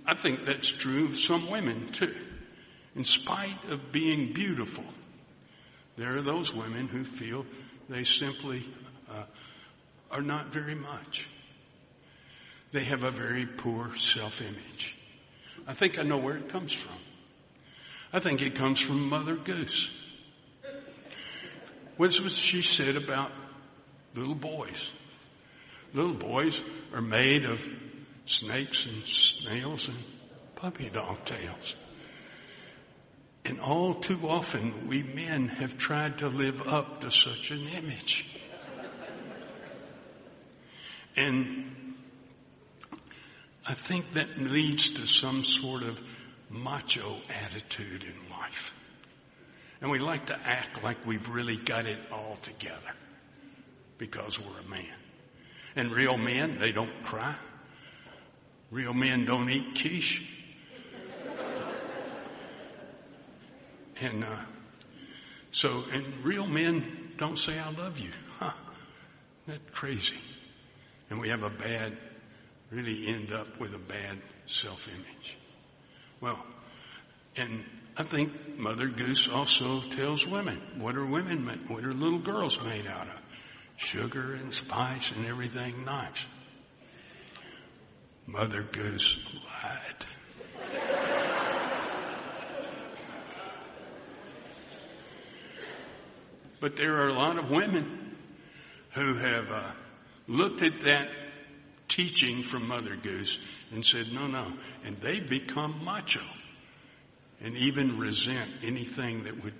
I 0.06 0.16
think 0.16 0.46
that's 0.46 0.68
true 0.68 1.06
of 1.06 1.18
some 1.18 1.50
women 1.50 1.92
too. 1.92 2.16
In 2.96 3.04
spite 3.04 3.70
of 3.70 3.92
being 3.92 4.34
beautiful, 4.34 4.84
there 5.98 6.18
are 6.18 6.22
those 6.22 6.54
women 6.54 6.88
who 6.88 7.04
feel 7.04 7.46
they 7.88 8.04
simply 8.04 8.68
uh, 9.10 9.24
are 10.10 10.22
not 10.22 10.48
very 10.48 10.76
much 10.76 11.26
they 12.72 12.84
have 12.86 13.04
a 13.04 13.12
very 13.12 13.46
poor 13.46 13.96
self-image. 13.96 14.98
I 15.68 15.74
think 15.74 16.00
I 16.00 16.04
know 16.04 16.18
where 16.18 16.38
it 16.38 16.50
comes 16.50 16.72
from. 16.72 16.96
I 18.14 18.20
think 18.20 18.42
it 18.42 18.56
comes 18.56 18.80
from 18.80 19.10
Mother 19.10 19.36
Goose. 19.36 19.92
What's 21.98 22.20
what 22.20 22.32
she 22.32 22.62
said 22.62 22.96
about 22.96 23.32
little 24.16 24.36
boys? 24.36 24.92
Little 25.94 26.14
boys 26.14 26.62
are 26.94 27.02
made 27.02 27.46
of 27.46 27.66
snakes 28.26 28.86
and 28.86 29.04
snails 29.06 29.88
and 29.88 29.98
puppy 30.56 30.90
dog 30.90 31.24
tails. 31.26 31.76
And 33.44 33.60
all 33.60 33.96
too 33.96 34.20
often 34.30 34.88
we 34.88 35.04
men 35.04 35.48
have 35.48 35.78
tried 35.78 36.20
to 36.20 36.28
live 36.28 36.68
up 36.68 37.02
to 37.02 37.12
such 37.12 37.52
an 37.52 37.68
image. 37.68 38.26
And 41.18 41.76
I 43.68 43.74
think 43.74 44.12
that 44.12 44.38
leads 44.38 44.92
to 44.94 45.06
some 45.06 45.44
sort 45.44 45.84
of 45.84 46.00
macho 46.50 47.18
attitude 47.44 48.04
in 48.04 48.30
life. 48.30 48.74
And 49.82 49.90
we 49.90 50.00
like 50.00 50.28
to 50.28 50.40
act 50.40 50.84
like 50.84 51.06
we've 51.06 51.28
really 51.28 51.58
got 51.58 51.88
it 51.88 52.00
all 52.12 52.38
together 52.44 52.94
because 54.02 54.40
we're 54.40 54.60
a 54.60 54.68
man. 54.68 54.96
And 55.76 55.92
real 55.92 56.18
men, 56.18 56.58
they 56.60 56.72
don't 56.72 57.04
cry. 57.04 57.36
Real 58.72 58.96
men 58.96 59.26
don't 59.26 59.48
eat 59.48 59.80
quiche. 59.80 60.28
and 64.02 64.24
uh, 64.24 64.42
so, 65.52 65.84
and 65.94 66.26
real 66.26 66.48
men 66.48 67.12
don't 67.18 67.38
say 67.38 67.60
I 67.60 67.70
love 67.70 68.00
you. 68.00 68.10
Huh. 68.40 68.54
That's 69.46 69.62
crazy. 69.72 70.20
And 71.12 71.22
we 71.22 71.30
have 71.30 71.44
a 71.44 71.52
bad 71.52 71.96
really 72.72 73.08
end 73.08 73.32
up 73.32 73.60
with 73.60 73.76
a 73.76 73.80
bad 73.80 74.18
self-image. 74.48 75.38
Well, 76.22 76.44
and 77.36 77.64
I 77.96 78.04
think 78.04 78.58
Mother 78.58 78.88
Goose 78.88 79.28
also 79.32 79.82
tells 79.82 80.26
women, 80.26 80.60
what 80.80 80.96
are 80.96 81.06
women 81.06 81.46
what 81.68 81.84
are 81.84 81.94
little 81.94 82.20
girls 82.20 82.60
made 82.64 82.88
out 82.88 83.08
of? 83.08 83.20
Sugar 83.84 84.36
and 84.36 84.54
spice 84.54 85.12
and 85.12 85.26
everything 85.26 85.84
nice. 85.84 86.20
Mother 88.28 88.62
Goose 88.64 89.18
lied. 89.44 90.06
but 96.62 96.76
there 96.76 97.02
are 97.02 97.08
a 97.10 97.14
lot 97.14 97.40
of 97.40 97.50
women 97.50 98.16
who 98.92 99.18
have 99.18 99.50
uh, 99.50 99.72
looked 100.28 100.62
at 100.62 100.82
that 100.82 101.10
teaching 101.88 102.44
from 102.44 102.68
Mother 102.68 102.96
Goose 102.96 103.40
and 103.72 103.84
said, 103.84 104.14
no, 104.14 104.28
no. 104.28 104.54
And 104.86 105.02
they 105.02 105.20
become 105.20 105.84
macho 105.84 106.22
and 107.42 107.58
even 107.58 107.98
resent 107.98 108.50
anything 108.62 109.24
that 109.24 109.44
would 109.44 109.56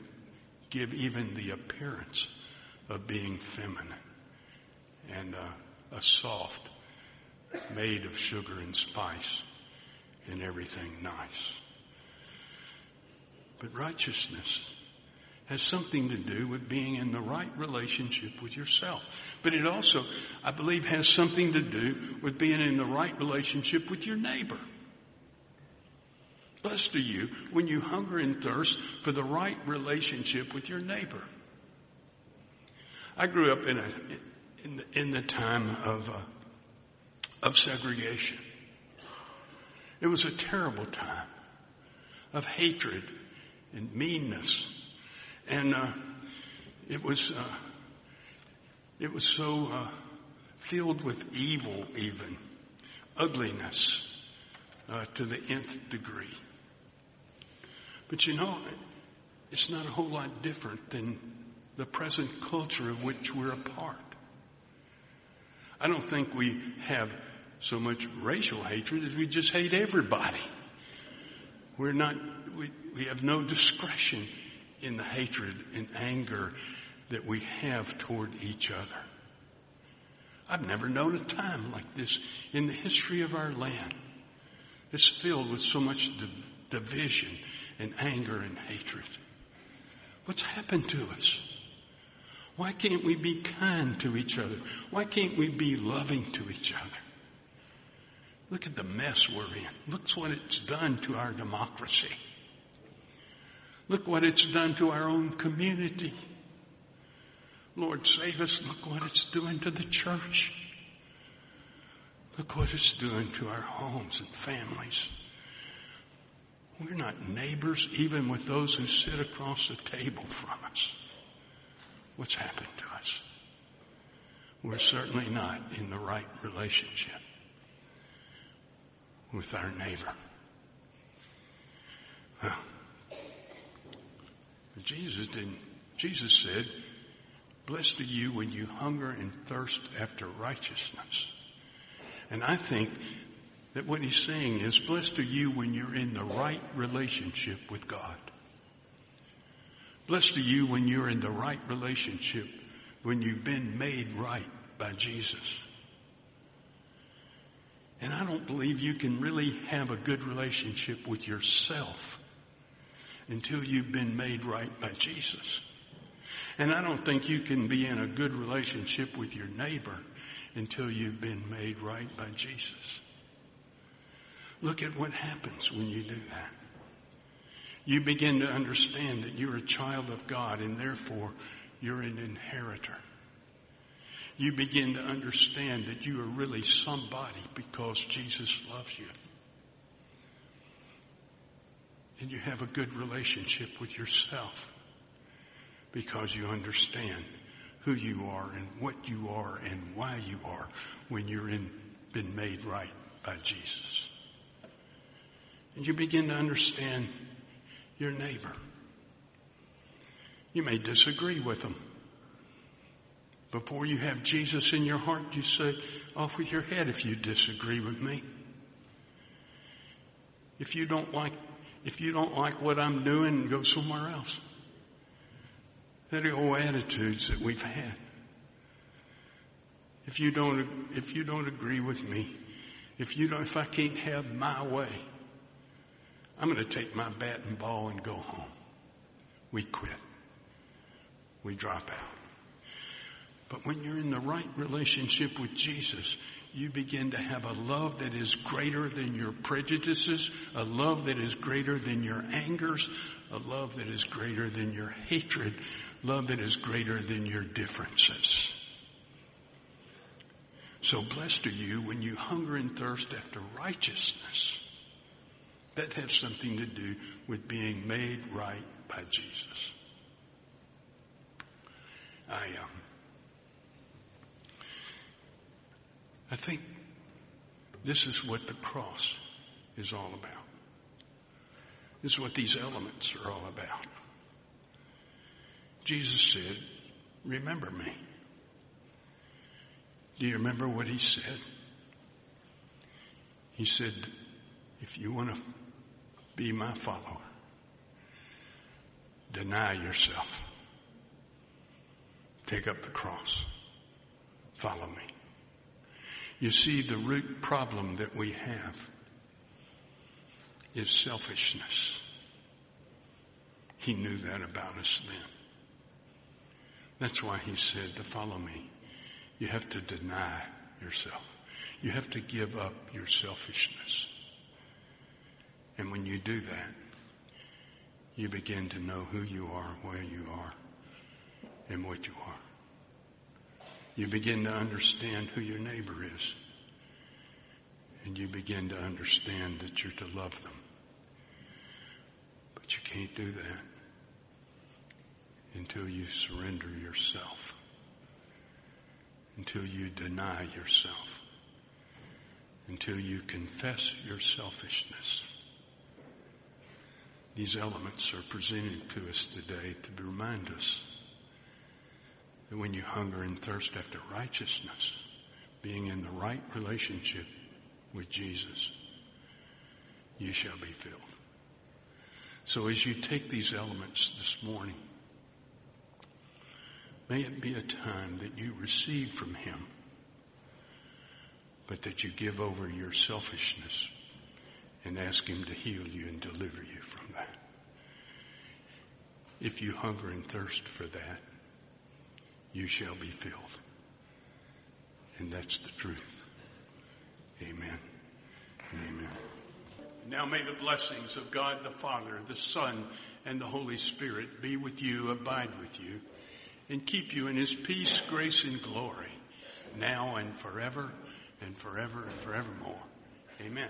give 0.70 0.94
even 0.94 1.34
the 1.34 1.50
appearance 1.50 2.28
of 2.88 3.08
being 3.08 3.40
feminine 3.40 3.98
and 5.14 5.36
uh, 5.36 5.98
a 5.98 6.02
soft 6.02 6.70
made 7.76 8.06
of 8.06 8.18
sugar 8.18 8.60
and 8.60 8.76
spice 8.76 9.44
and 10.32 10.42
everything 10.42 11.02
nice. 11.02 11.60
But 13.60 13.74
righteousness 13.76 14.70
has 15.46 15.62
something 15.62 16.10
to 16.10 16.18
do 16.18 16.48
with 16.48 16.70
being 16.70 16.96
in 16.96 17.12
the 17.12 17.20
right 17.20 17.52
relationship 17.58 18.42
with 18.42 18.56
yourself. 18.56 19.04
But 19.44 19.54
it 19.54 19.68
also, 19.68 20.04
I 20.44 20.52
believe, 20.52 20.86
has 20.86 21.08
something 21.08 21.54
to 21.54 21.62
do 21.62 22.18
with 22.22 22.38
being 22.38 22.62
in 22.62 22.78
the 22.78 22.86
right 22.86 23.18
relationship 23.20 23.90
with 23.90 24.06
your 24.08 24.16
neighbor. 24.16 24.58
Blessed 26.62 26.96
are 26.96 27.00
you 27.00 27.30
when 27.52 27.68
you 27.68 27.82
hunger 27.82 28.18
and 28.18 28.42
thirst 28.42 28.80
for 28.80 29.12
the 29.12 29.24
right 29.24 29.58
relationship 29.66 30.54
with 30.54 30.70
your 30.70 30.80
neighbor. 30.80 31.22
I 33.18 33.28
grew 33.28 33.52
up 33.52 33.66
in 33.66 33.78
a 33.78 33.86
in 34.64 34.78
the, 34.78 35.00
in 35.00 35.12
the 35.12 35.22
time 35.22 35.70
of 35.70 36.10
uh, 36.10 36.22
of 37.44 37.58
segregation. 37.58 38.38
It 40.00 40.08
was 40.08 40.24
a 40.24 40.32
terrible 40.32 40.86
time 40.86 41.28
of 42.34 42.46
hatred 42.46 43.04
and 43.74 43.94
meanness, 43.94 44.68
and 45.48 45.74
uh, 45.74 45.94
it 46.90 47.04
was 47.04 47.32
uh, 47.32 47.56
it 49.00 49.12
was 49.12 49.36
so 49.36 49.68
uh, 49.72 49.92
filled 50.60 51.02
with 51.02 51.34
evil, 51.34 51.86
even 51.98 52.38
ugliness 53.18 54.08
uh, 54.90 55.06
to 55.16 55.26
the 55.26 55.40
nth 55.50 55.90
degree. 55.90 56.36
But 58.10 58.28
you 58.28 58.36
know, 58.36 58.60
it's 59.52 59.70
not 59.70 59.86
a 59.86 59.90
whole 59.90 60.10
lot 60.10 60.42
different 60.42 60.90
than 60.90 61.20
the 61.78 61.86
present 61.86 62.42
culture 62.42 62.90
of 62.90 63.04
which 63.04 63.34
we're 63.34 63.54
a 63.54 63.58
part. 63.58 64.11
I 65.82 65.88
don't 65.88 66.06
think 66.06 66.36
we 66.36 66.62
have 66.84 67.12
so 67.60 67.80
much 67.80 68.08
racial 68.22 68.64
hatred 68.64 69.04
as 69.04 69.16
we 69.16 69.26
just 69.26 69.52
hate 69.52 69.74
everybody. 69.74 70.40
We're 71.78 71.94
not, 71.94 72.16
we, 72.56 72.70
we 72.96 73.06
have 73.06 73.24
no 73.24 73.44
discretion 73.44 74.24
in 74.82 74.98
the 74.98 75.04
hatred 75.04 75.56
and 75.74 75.88
anger 75.96 76.54
that 77.10 77.26
we 77.26 77.40
have 77.62 77.98
toward 77.98 78.32
each 78.42 78.70
other. 78.70 79.02
I've 80.48 80.68
never 80.68 80.88
known 80.88 81.16
a 81.16 81.24
time 81.24 81.72
like 81.72 81.96
this 81.96 82.20
in 82.54 82.68
the 82.68 82.74
history 82.74 83.22
of 83.22 83.34
our 83.34 83.52
land. 83.52 83.96
It's 84.92 85.08
filled 85.08 85.50
with 85.50 85.62
so 85.62 85.80
much 85.80 86.16
div- 86.20 86.52
division 86.70 87.30
and 87.80 87.94
anger 87.98 88.38
and 88.38 88.58
hatred. 88.58 89.06
What's 90.26 90.42
happened 90.42 90.90
to 90.90 91.08
us? 91.10 91.40
Why 92.58 92.74
can't 92.74 93.04
we 93.04 93.16
be 93.16 93.42
kind 93.42 94.00
to 94.02 94.16
each 94.18 94.38
other? 94.38 94.56
Why 94.92 95.06
can't 95.06 95.38
we 95.38 95.50
be 95.50 95.78
loving 95.78 96.30
to 96.34 96.50
each 96.50 96.74
other? 96.74 96.98
Look 98.50 98.68
at 98.68 98.76
the 98.76 98.84
mess 98.84 99.30
we're 99.30 99.46
in. 99.56 99.70
Look 99.88 100.10
what 100.16 100.32
it's 100.32 100.60
done 100.60 100.98
to 101.00 101.16
our 101.16 101.32
democracy. 101.32 102.14
Look 103.88 104.08
what 104.08 104.24
it's 104.24 104.46
done 104.46 104.76
to 104.76 104.92
our 104.92 105.10
own 105.10 105.30
community. 105.32 106.14
Lord, 107.76 108.06
save 108.06 108.42
us. 108.42 108.62
Look 108.62 108.92
what 108.92 109.04
it's 109.04 109.26
doing 109.26 109.60
to 109.60 109.72
the 109.72 109.84
church. 109.84 110.54
Look 112.38 112.56
what 112.58 112.74
it's 112.74 112.94
doing 112.94 113.32
to 113.34 113.48
our 113.48 113.62
homes 113.62 114.20
and 114.20 114.30
families. 114.30 115.10
We're 116.80 116.96
not 116.96 117.30
neighbors 117.30 117.88
even 117.94 118.30
with 118.30 118.46
those 118.46 118.74
who 118.74 118.88
sit 118.88 119.20
across 119.20 119.70
the 119.70 119.76
table 119.76 120.24
from 120.24 120.58
us. 120.70 120.92
What's 122.18 122.36
happened 122.36 122.68
to 122.78 122.86
us? 122.98 123.22
We're 124.64 124.78
certainly 124.78 125.30
not 125.30 125.60
in 125.78 125.90
the 125.90 125.98
right 125.98 126.28
relationship 126.44 127.20
with 129.34 129.54
our 129.54 129.72
neighbor. 129.72 130.14
Jesus 134.84 135.28
didn't, 135.28 135.58
Jesus 135.98 136.38
said, 136.38 136.66
blessed 137.66 138.02
are 138.02 138.06
you 138.06 138.34
when 138.34 138.52
you 138.52 138.66
hunger 138.66 139.10
and 139.10 139.32
thirst 139.46 139.80
after 140.00 140.28
righteousness. 140.28 141.28
And 142.30 142.44
I 142.44 142.56
think 142.56 142.90
that 143.74 143.86
what 143.86 144.02
he's 144.02 144.22
saying 144.22 144.60
is 144.60 144.80
blessed 144.80 145.20
are 145.20 145.24
you 145.24 145.52
when 145.52 145.74
you're 145.74 145.96
in 145.96 146.14
the 146.14 146.24
right 146.24 146.62
relationship 146.76 147.60
with 147.70 147.88
God. 147.88 148.16
Blessed 150.08 150.38
are 150.38 150.42
you 150.42 150.68
when 150.68 150.88
you're 150.88 151.10
in 151.10 151.20
the 151.20 151.30
right 151.30 151.60
relationship, 151.70 152.48
when 153.04 153.22
you've 153.22 153.44
been 153.44 153.78
made 153.78 154.14
right 154.14 154.50
by 154.78 154.94
Jesus. 154.94 155.60
And 158.02 158.12
I 158.14 158.26
don't 158.26 158.48
believe 158.48 158.80
you 158.80 158.96
can 158.96 159.22
really 159.22 159.52
have 159.68 159.92
a 159.92 159.96
good 159.96 160.24
relationship 160.24 161.08
with 161.08 161.28
yourself 161.28 162.20
until 163.28 163.64
you've 163.64 163.92
been 163.92 164.18
made 164.18 164.44
right 164.44 164.80
by 164.82 164.92
Jesus. 164.94 165.62
And 166.58 166.74
I 166.74 166.82
don't 166.82 167.04
think 167.06 167.30
you 167.30 167.42
can 167.42 167.68
be 167.68 167.86
in 167.86 168.00
a 168.00 168.08
good 168.08 168.34
relationship 168.34 169.16
with 169.18 169.36
your 169.36 169.48
neighbor 169.48 169.98
until 170.56 170.92
you've 170.92 171.22
been 171.22 171.50
made 171.50 171.80
right 171.80 172.10
by 172.18 172.30
Jesus. 172.36 173.02
Look 174.62 174.84
at 174.84 174.98
what 174.98 175.12
happens 175.12 175.72
when 175.72 175.88
you 175.88 176.04
do 176.04 176.20
that. 176.30 176.61
You 177.86 178.02
begin 178.02 178.42
to 178.42 178.48
understand 178.48 179.24
that 179.24 179.40
you're 179.40 179.58
a 179.58 179.62
child 179.62 180.10
of 180.10 180.28
God 180.28 180.60
and 180.60 180.78
therefore 180.78 181.32
you're 181.80 182.02
an 182.02 182.18
inheritor. 182.20 182.98
You 184.38 184.54
begin 184.54 184.94
to 184.94 185.00
understand 185.00 185.88
that 185.88 186.06
you 186.06 186.22
are 186.22 186.26
really 186.26 186.64
somebody 186.64 187.44
because 187.54 188.00
Jesus 188.00 188.64
loves 188.72 188.98
you. 188.98 189.08
And 192.20 192.32
you 192.32 192.40
have 192.40 192.62
a 192.62 192.68
good 192.68 192.94
relationship 192.94 193.82
with 193.82 193.98
yourself 193.98 194.72
because 195.92 196.36
you 196.36 196.48
understand 196.48 197.26
who 197.82 197.94
you 197.94 198.28
are 198.30 198.52
and 198.56 198.68
what 198.80 199.10
you 199.10 199.30
are 199.30 199.58
and 199.58 199.96
why 199.96 200.22
you 200.26 200.38
are 200.46 200.70
when 201.10 201.28
you're 201.28 201.50
in, 201.50 201.70
been 202.14 202.36
made 202.36 202.64
right 202.64 202.92
by 203.24 203.38
Jesus. 203.42 204.08
And 205.76 205.86
you 205.86 205.94
begin 205.94 206.28
to 206.28 206.36
understand 206.36 207.08
your 208.02 208.12
neighbor. 208.12 208.52
You 210.54 210.64
may 210.64 210.80
disagree 210.80 211.40
with 211.40 211.62
them. 211.62 211.76
Before 213.52 213.86
you 213.86 213.98
have 214.00 214.24
Jesus 214.24 214.74
in 214.74 214.84
your 214.84 214.98
heart, 214.98 215.36
you 215.36 215.44
say, 215.44 215.74
off 216.16 216.40
with 216.40 216.52
your 216.52 216.64
head 216.64 216.90
if 216.90 217.06
you 217.06 217.16
disagree 217.16 217.80
with 217.80 218.02
me. 218.02 218.24
If 220.58 220.76
you 220.76 220.88
don't 220.88 221.14
like, 221.14 221.34
if 221.86 222.02
you 222.02 222.12
don't 222.12 222.36
like 222.36 222.60
what 222.60 222.80
I'm 222.80 223.04
doing, 223.04 223.48
go 223.48 223.62
somewhere 223.62 224.10
else. 224.10 224.40
They're 226.10 226.22
the 226.22 226.32
old 226.32 226.58
attitudes 226.58 227.28
that 227.28 227.40
we've 227.40 227.62
had. 227.62 227.96
If 230.08 230.20
you 230.20 230.32
don't, 230.32 230.88
if 230.92 231.16
you 231.16 231.24
don't 231.24 231.48
agree 231.48 231.80
with 231.80 232.02
me, 232.02 232.36
if 232.98 233.16
you 233.16 233.28
don't, 233.28 233.44
if 233.44 233.56
I 233.56 233.66
can't 233.66 233.98
have 234.00 234.34
my 234.34 234.66
way, 234.66 234.90
I'm 236.42 236.52
going 236.52 236.58
to 236.58 236.70
take 236.70 236.96
my 236.96 237.08
bat 237.08 237.42
and 237.48 237.58
ball 237.58 237.90
and 237.90 238.02
go 238.02 238.16
home. 238.16 238.50
We 239.52 239.62
quit. 239.62 239.96
We 241.44 241.54
drop 241.54 241.88
out. 241.92 242.10
But 243.48 243.64
when 243.66 243.84
you're 243.84 244.00
in 244.00 244.10
the 244.10 244.20
right 244.20 244.48
relationship 244.58 245.40
with 245.40 245.54
Jesus, 245.54 246.18
you 246.52 246.70
begin 246.70 247.12
to 247.12 247.18
have 247.18 247.46
a 247.46 247.54
love 247.54 248.00
that 248.00 248.16
is 248.16 248.34
greater 248.34 248.90
than 248.90 249.14
your 249.14 249.34
prejudices, 249.34 250.32
a 250.56 250.64
love 250.64 251.06
that 251.06 251.20
is 251.20 251.36
greater 251.36 251.78
than 251.78 252.02
your 252.02 252.24
angers, 252.32 252.90
a 253.32 253.38
love 253.38 253.76
that 253.76 253.88
is 253.88 254.04
greater 254.06 254.50
than 254.50 254.74
your 254.74 254.90
hatred, 254.90 255.54
love 256.02 256.28
that 256.28 256.40
is 256.40 256.58
greater 256.58 257.00
than 257.00 257.28
your 257.28 257.44
differences. 257.44 258.52
So 260.82 261.04
blessed 261.04 261.46
are 261.46 261.52
you 261.52 261.82
when 261.82 262.02
you 262.02 262.16
hunger 262.16 262.56
and 262.56 262.76
thirst 262.76 263.14
after 263.14 263.42
righteousness 263.60 264.61
that 265.82 265.94
has 265.94 266.12
something 266.12 266.58
to 266.58 266.66
do 266.68 266.96
with 267.28 267.48
being 267.48 267.88
made 267.88 268.20
right 268.32 268.64
by 268.88 269.04
Jesus. 269.10 269.74
I, 272.30 272.46
um, 272.62 272.70
I 276.30 276.36
think 276.36 276.62
this 277.84 278.06
is 278.06 278.24
what 278.24 278.46
the 278.46 278.54
cross 278.54 279.18
is 279.76 279.92
all 279.92 280.14
about. 280.14 280.46
This 282.04 282.14
is 282.14 282.20
what 282.20 282.36
these 282.36 282.56
elements 282.56 283.12
are 283.16 283.32
all 283.32 283.48
about. 283.48 283.86
Jesus 285.84 286.22
said, 286.22 286.58
remember 287.26 287.72
me. 287.72 287.92
Do 290.20 290.28
you 290.28 290.34
remember 290.34 290.70
what 290.70 290.88
he 290.88 291.00
said? 291.00 291.40
He 293.54 293.66
said, 293.66 293.94
if 294.80 295.00
you 295.00 295.12
want 295.12 295.36
to 295.36 295.42
be 296.36 296.52
my 296.52 296.74
follower, 296.74 297.22
deny 299.32 299.74
yourself. 299.74 300.44
Take 302.46 302.68
up 302.68 302.82
the 302.82 302.90
cross. 302.90 303.46
Follow 304.56 304.88
me. 304.88 305.08
You 306.40 306.52
see, 306.52 306.82
the 306.82 306.98
root 306.98 307.42
problem 307.42 307.94
that 307.94 308.16
we 308.16 308.32
have 308.32 308.76
is 310.74 310.90
selfishness. 310.90 312.02
He 313.78 313.94
knew 313.94 314.18
that 314.18 314.42
about 314.42 314.78
us 314.78 315.02
then. 315.08 315.30
That's 317.00 317.24
why 317.24 317.38
he 317.40 317.56
said 317.56 317.96
to 317.96 318.04
follow 318.04 318.38
me, 318.38 318.70
you 319.40 319.48
have 319.48 319.68
to 319.70 319.82
deny 319.82 320.44
yourself. 320.82 321.24
You 321.82 321.92
have 321.92 322.10
to 322.12 322.20
give 322.20 322.56
up 322.58 322.74
your 322.94 323.08
selfishness. 323.08 324.11
And 325.82 325.90
when 325.90 326.06
you 326.06 326.20
do 326.20 326.40
that, 326.42 326.68
you 328.16 328.30
begin 328.30 328.70
to 328.70 328.80
know 328.80 329.04
who 329.12 329.24
you 329.24 329.48
are, 329.48 329.76
where 329.82 330.04
you 330.04 330.28
are, 330.32 330.54
and 331.70 331.84
what 331.84 332.06
you 332.06 332.14
are. 332.24 333.66
You 333.96 334.08
begin 334.08 334.44
to 334.44 334.52
understand 334.52 335.30
who 335.30 335.42
your 335.42 335.58
neighbor 335.58 336.06
is. 336.16 336.36
And 338.06 338.16
you 338.16 338.28
begin 338.28 338.70
to 338.70 338.76
understand 338.76 339.62
that 339.62 339.82
you're 339.82 339.92
to 339.94 340.06
love 340.16 340.40
them. 340.44 340.54
But 342.54 342.72
you 342.76 342.82
can't 342.84 343.16
do 343.16 343.32
that 343.32 343.60
until 345.56 345.90
you 345.90 346.06
surrender 346.06 346.70
yourself. 346.70 347.56
Until 349.36 349.66
you 349.66 349.90
deny 349.90 350.44
yourself. 350.56 351.20
Until 352.68 353.00
you 353.00 353.22
confess 353.22 353.96
your 354.06 354.20
selfishness. 354.20 355.24
These 357.36 357.56
elements 357.56 358.14
are 358.14 358.22
presented 358.30 358.90
to 358.90 359.10
us 359.10 359.26
today 359.26 359.76
to 359.84 360.04
remind 360.04 360.52
us 360.52 360.84
that 362.50 362.58
when 362.58 362.74
you 362.74 362.82
hunger 362.82 363.22
and 363.24 363.40
thirst 363.40 363.76
after 363.78 364.00
righteousness, 364.12 364.96
being 365.62 365.88
in 365.88 366.04
the 366.04 366.12
right 366.12 366.44
relationship 366.54 367.26
with 367.94 368.10
Jesus, 368.10 368.72
you 370.18 370.34
shall 370.34 370.58
be 370.58 370.74
filled. 370.74 371.00
So 372.44 372.68
as 372.68 372.86
you 372.86 372.96
take 372.96 373.30
these 373.30 373.54
elements 373.54 374.12
this 374.18 374.44
morning, 374.44 374.76
may 377.08 377.22
it 377.22 377.40
be 377.40 377.54
a 377.54 377.62
time 377.62 378.20
that 378.20 378.38
you 378.38 378.54
receive 378.60 379.14
from 379.14 379.36
Him, 379.36 379.68
but 381.68 381.84
that 381.84 382.04
you 382.04 382.12
give 382.12 382.42
over 382.42 382.68
your 382.68 382.92
selfishness 382.92 383.88
and 384.84 384.98
ask 384.98 385.28
Him 385.28 385.44
to 385.46 385.54
heal 385.54 385.88
you 385.88 386.08
and 386.08 386.20
deliver 386.20 386.64
you 386.64 386.82
from 386.82 387.14
that. 387.14 387.36
If 389.40 389.62
you 389.62 389.74
hunger 389.74 390.10
and 390.10 390.26
thirst 390.28 390.68
for 390.68 390.86
that, 390.86 391.20
you 392.54 392.68
shall 392.68 392.96
be 392.96 393.08
filled. 393.08 393.60
And 395.18 395.32
that's 395.32 395.58
the 395.60 395.72
truth. 395.72 396.24
Amen. 397.42 397.80
Amen. 398.88 399.10
Now 400.10 400.26
may 400.26 400.44
the 400.44 400.60
blessings 400.60 401.18
of 401.18 401.32
God 401.32 401.64
the 401.64 401.70
Father, 401.70 402.20
the 402.28 402.36
Son, 402.36 402.86
and 403.26 403.40
the 403.40 403.46
Holy 403.46 403.78
Spirit 403.78 404.42
be 404.42 404.58
with 404.58 404.82
you, 404.82 405.12
abide 405.12 405.58
with 405.60 405.80
you, 405.80 406.02
and 406.70 406.86
keep 406.86 407.14
you 407.14 407.28
in 407.28 407.36
his 407.36 407.54
peace, 407.54 408.02
grace, 408.02 408.44
and 408.44 408.62
glory, 408.62 409.12
now 409.78 410.16
and 410.16 410.36
forever, 410.38 410.92
and 411.42 411.58
forever 411.58 412.04
and 412.04 412.14
forevermore. 412.14 412.84
Amen. 413.42 413.70